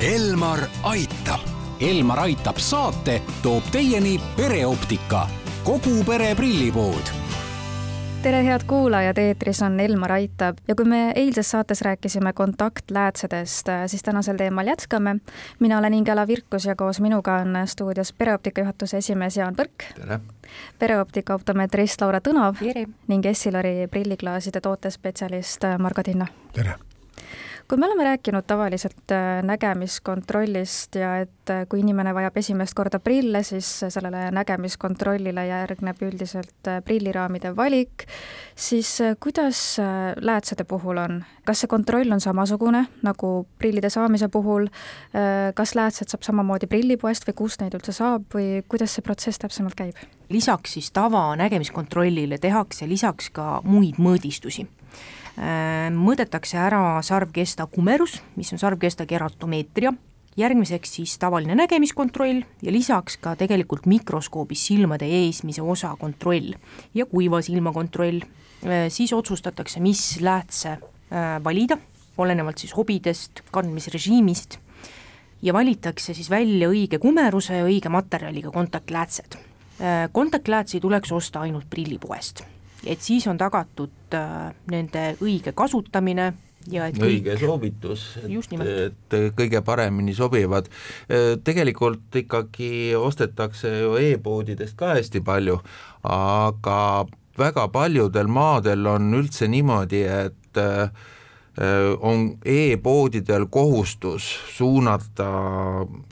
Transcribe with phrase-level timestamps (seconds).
[0.00, 1.40] Elmar aitab.
[1.80, 5.26] Elmar aitab saate toob teieni pereoptika,
[5.64, 7.10] kogu pere prillipood
[8.22, 14.02] tere, head kuulajad, eetris on Elmar Aitab ja kui me eilses saates rääkisime kontaktläätsedest, siis
[14.02, 15.16] tänasel teemal jätkame.
[15.58, 19.84] mina olen Ingela Virkus ja koos minuga on stuudios pereoptika juhatuse esimees Jaan Põrk.
[20.00, 20.20] tere!
[20.78, 22.56] pereoptika optometrist Laura Tõnav
[23.08, 26.26] ning Essilori prilliklaaside tootespetsialist Margo Tinno.
[26.52, 26.74] tere!
[27.70, 32.98] Kui me oleme rääkinud tavaliselt äh, nägemiskontrollist ja et äh, kui inimene vajab esimest korda
[32.98, 38.08] prille, siis sellele nägemiskontrollile järgneb üldiselt äh, prilliraamide valik,
[38.58, 38.90] siis
[39.22, 39.60] kuidas
[40.16, 44.66] läätsede puhul on, kas see kontroll on samasugune nagu prillide saamise puhul,
[45.54, 49.78] kas läätsed saab samamoodi prillipoest või kust neid üldse saab või kuidas see protsess täpsemalt
[49.78, 50.02] käib?
[50.28, 54.66] lisaks siis tavanägemiskontrollile tehakse lisaks ka muid mõõdistusi
[55.38, 59.92] mõõdetakse ära sarvkesta kumerus, mis on sarvkesta keratomeetria,
[60.38, 66.54] järgmiseks siis tavaline nägemiskontroll ja lisaks ka tegelikult mikroskoobis silmade eesmise osa kontroll
[66.94, 71.78] ja kuiva silma kontroll, äh, siis otsustatakse, mis läätse äh, valida,
[72.18, 74.58] olenevalt siis hobidest, kandmisrežiimist,
[75.42, 79.38] ja valitakse siis välja õige kumeruse ja õige materjaliga kontaktläätsed.
[80.12, 82.42] kontaktläätsi tuleks osta ainult prillipoest
[82.86, 86.30] et siis on tagatud äh, nende õige kasutamine
[86.70, 87.44] ja et õige kõik...
[87.44, 90.70] soovitus, et, et kõige paremini sobivad.
[91.10, 95.60] Äh, tegelikult ikkagi ostetakse ju e-poodidest ka hästi palju,
[96.08, 97.06] aga
[97.40, 101.08] väga paljudel maadel on üldse niimoodi, et äh,
[102.06, 105.26] on e-poodidel kohustus suunata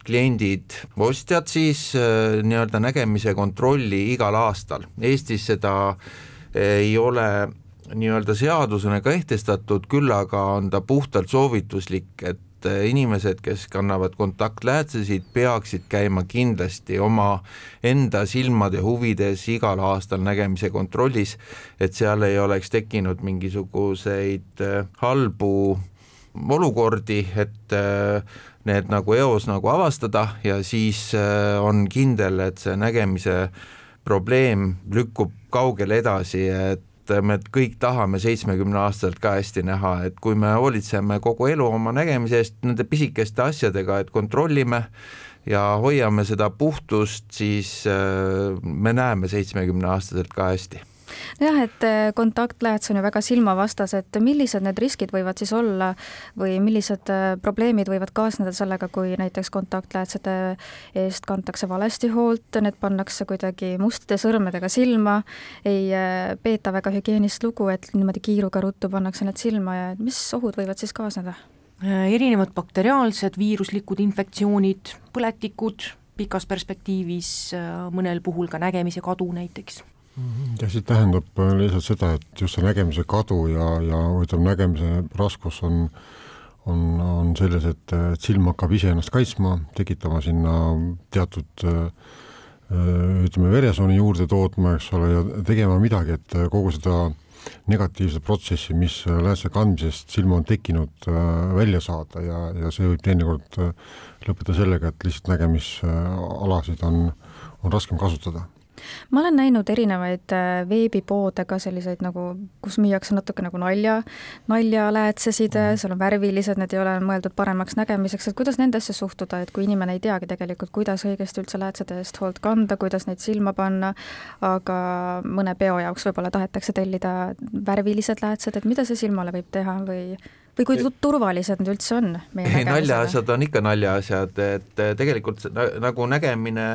[0.04, 4.84] kliendid, ostjad siis nii-öelda nägemise kontrolli igal aastal.
[5.00, 6.10] Eestis seda äh,
[6.58, 7.48] ei ole
[7.94, 15.86] nii-öelda seadusena kehtestatud, küll aga on ta puhtalt soovituslik, et inimesed, kes kannavad kontaktläätsesid, peaksid
[15.88, 17.42] käima kindlasti oma
[17.82, 21.36] enda silmade huvides igal aastal nägemise kontrollis,
[21.80, 25.78] et seal ei oleks tekkinud mingisuguseid äh, halbu
[26.48, 28.22] olukordi, et äh,
[28.64, 33.48] need nagu eos nagu avastada ja siis äh, on kindel, et see nägemise
[34.08, 40.52] probleem lükkub kaugele edasi, et me kõik tahame seitsmekümneaastaselt ka hästi näha, et kui me
[40.56, 44.84] hoolitseme kogu elu oma nägemise eest nende pisikeste asjadega, et kontrollime
[45.48, 50.84] ja hoiame seda puhtust, siis äh, me näeme seitsmekümneaastaselt ka hästi
[51.40, 55.92] nojah, et äh, kontaktlääts on ju väga silmavastased, millised need riskid võivad siis olla
[56.38, 60.36] või millised äh, probleemid võivad kaasneda sellega, kui näiteks kontaktläätsede
[60.98, 65.20] eest kantakse valesti hoolt, need pannakse kuidagi mustade sõrmedega silma,
[65.68, 70.18] ei äh, peeta väga hügieenist lugu, et niimoodi kiiruga ruttu pannakse need silma ja mis
[70.36, 71.36] ohud võivad siis kaasneda?
[71.78, 75.84] erinevad bakteriaalsed viiruslikud infektsioonid, põletikud,
[76.18, 77.28] pikas perspektiivis
[77.94, 79.78] mõnel puhul ka nägemise kadu näiteks
[80.60, 85.02] ja siis tähendab äh, lihtsalt seda, et just see nägemise kadu ja, ja ütleme, nägemise
[85.18, 85.86] raskus on,
[86.66, 90.56] on, on selles, et, et silm hakkab ise ennast kaitsma, tekitama sinna
[91.14, 92.10] teatud äh,
[93.28, 96.98] ütleme, veresooni juurde tootma, eks ole, ja tegema midagi, et kogu seda
[97.70, 103.06] negatiivset protsessi, mis läätse kandmisest silma on tekkinud, äh, välja saada ja, ja see võib
[103.06, 103.62] teinekord
[104.26, 107.04] lõppeda sellega, et lihtsalt nägemisalasid on,
[107.62, 108.48] on raskem kasutada
[109.10, 112.30] ma olen näinud erinevaid äh, veebipoode ka selliseid nagu,
[112.64, 114.00] kus müüakse natuke nagu nalja,
[114.50, 115.80] naljaläätsesid, mhm.
[115.80, 119.66] seal on värvilised, need ei ole mõeldud paremaks nägemiseks, et kuidas nendesse suhtuda, et kui
[119.68, 123.94] inimene ei teagi tegelikult, kuidas õigesti üldse läätsede eest hoolt kanda, kuidas neid silma panna,
[124.44, 124.78] aga
[125.24, 127.32] mõne peo jaoks võib-olla tahetakse tellida
[127.66, 130.18] värvilised läätsed, et mida see silmale võib teha või
[130.58, 132.16] või kui turvalised need üldse on?
[132.42, 136.66] ei, naljaasjad on ikka naljaasjad, et tegelikult nagu nägemine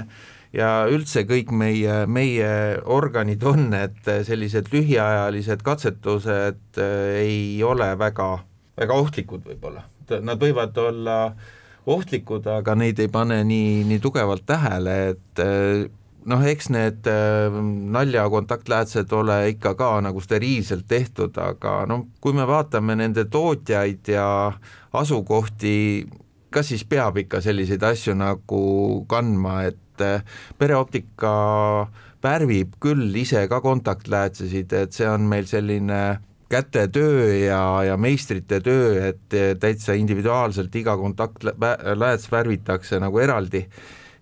[0.53, 2.51] ja üldse kõik meie, meie
[2.85, 8.29] organid on, et sellised lühiajalised katsetused äh, ei ole väga,
[8.79, 9.87] väga ohtlikud võib-olla,
[10.21, 11.17] nad võivad olla
[11.89, 15.83] ohtlikud, aga neid ei pane nii, nii tugevalt tähele, et äh,
[16.29, 17.57] noh, eks need äh,
[17.97, 24.27] naljakontaktläätsed ole ikka ka nagu steriilselt tehtud, aga noh, kui me vaatame nende tootjaid ja
[24.93, 25.75] asukohti,
[26.53, 28.63] kas siis peab ikka selliseid asju nagu
[29.09, 30.21] kandma, et et eh,
[30.57, 31.33] pereoptika
[32.23, 36.03] värvib küll ise ka kontaktläätsesid, et see on meil selline
[36.53, 43.67] kätetöö ja, ja meistrite töö, et täitsa individuaalselt iga kontaktlääts värvitakse nagu eraldi.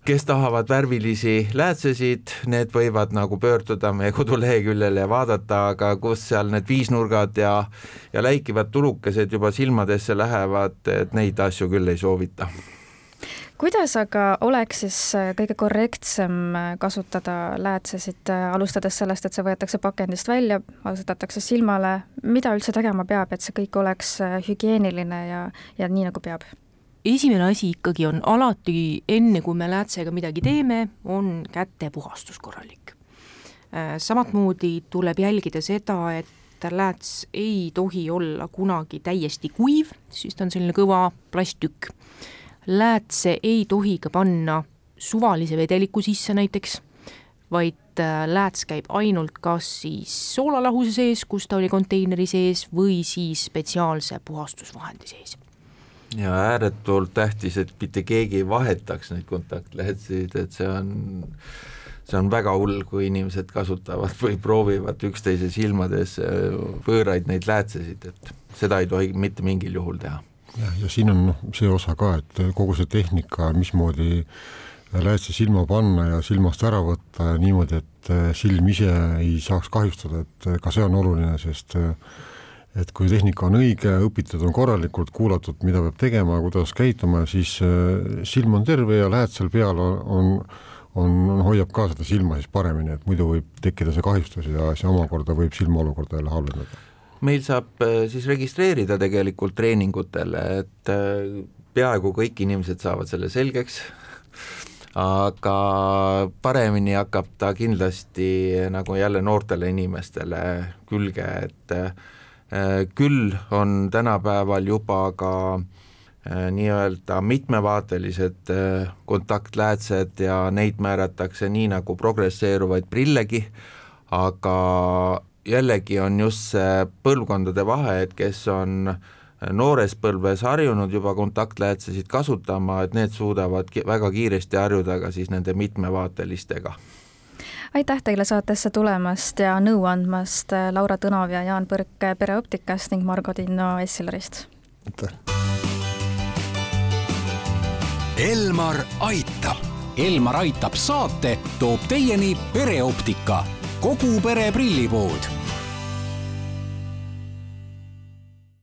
[0.02, 6.50] kes tahavad värvilisi läätsesid, need võivad nagu pöörduda meie koduleheküljele ja vaadata, aga kus seal
[6.50, 7.54] need viisnurgad ja
[8.12, 12.48] ja läikivad tulukesed juba silmadesse lähevad, et neid asju küll ei soovita
[13.58, 14.98] kuidas aga oleks siis
[15.38, 22.74] kõige korrektsem kasutada läätsesid, alustades sellest, et see võetakse pakendist välja, asetatakse silmale, mida üldse
[22.74, 25.46] tegema peab, et see kõik oleks hügieeniline ja,
[25.78, 26.46] ja nii, nagu peab?
[27.04, 32.94] esimene asi ikkagi on alati, enne kui me läätsega midagi teeme, on kätepuhastus korralik.
[33.74, 36.28] Äh, samamoodi tuleb jälgida seda, et
[36.70, 41.90] lääts ei tohi olla kunagi täiesti kuiv, siis ta on selline kõva plasttükk.
[42.66, 44.62] Läätse ei tohi ka panna
[44.98, 46.80] suvalise vedeliku sisse näiteks,
[47.50, 53.02] vaid äh, lääts käib ainult kas siis soolalahuse sees, kus ta oli konteineri sees, või
[53.06, 55.36] siis spetsiaalse puhastusvahendi sees
[56.16, 60.90] ja ääretult tähtis, et mitte keegi ei vahetaks neid kontaktlehesid, et see on,
[62.08, 66.18] see on väga hull, kui inimesed kasutavad või proovivad üksteise silmades
[66.86, 70.20] võõraid neid läätsesid, et seda ei tohi mitte mingil juhul teha.
[70.58, 74.24] Jah, ja siin on noh, see osa ka, et kogu see tehnika, mismoodi
[74.92, 78.90] läätse silma panna ja silmast ära võtta ja niimoodi, et silm ise
[79.22, 81.94] ei saaks kahjustada, et ka see on oluline, sest äh,
[82.78, 87.58] et kui tehnika on õige, õpitud on korralikult, kuulatud, mida peab tegema, kuidas käituma, siis
[88.28, 90.38] silm on terve ja lähed seal peal, on,
[90.96, 94.72] on, on, hoiab ka seda silma siis paremini, et muidu võib tekkida see kahjustus ja
[94.78, 96.80] see omakorda võib silma olukorda jälle halvendada.
[97.22, 101.42] Meil saab äh, siis registreerida tegelikult treeningutele, et äh,
[101.74, 103.80] peaaegu kõik inimesed saavad selle selgeks,
[105.00, 105.58] aga
[106.44, 108.28] paremini hakkab ta kindlasti
[108.70, 110.42] nagu jälle noortele inimestele
[110.90, 111.78] külge, et
[112.52, 121.70] Äh, küll on tänapäeval juba ka äh, nii-öelda mitmevaatelised äh, kontaktläätsed ja neid määratakse nii
[121.72, 123.40] nagu progresseeruvaid prillegi,
[124.10, 124.56] aga
[125.48, 128.94] jällegi on just see põlvkondade vahe, et kes on
[129.50, 135.54] noores põlves harjunud juba kontaktläätsesid kasutama, et need suudavad väga kiiresti harjuda ka siis nende
[135.54, 136.76] mitmevaatelistega
[137.74, 143.34] aitäh teile saatesse tulemast ja nõu andmast, Laura Tõnov ja Jaan Põrk Pereoptikast ning Margo
[143.34, 144.46] Tinno Essilorist.
[144.86, 145.14] aitäh.
[148.30, 149.56] Elmar aitab.
[149.96, 153.44] Elmar aitab saate toob teieni pereoptika,
[153.82, 155.41] kogu pere prillipood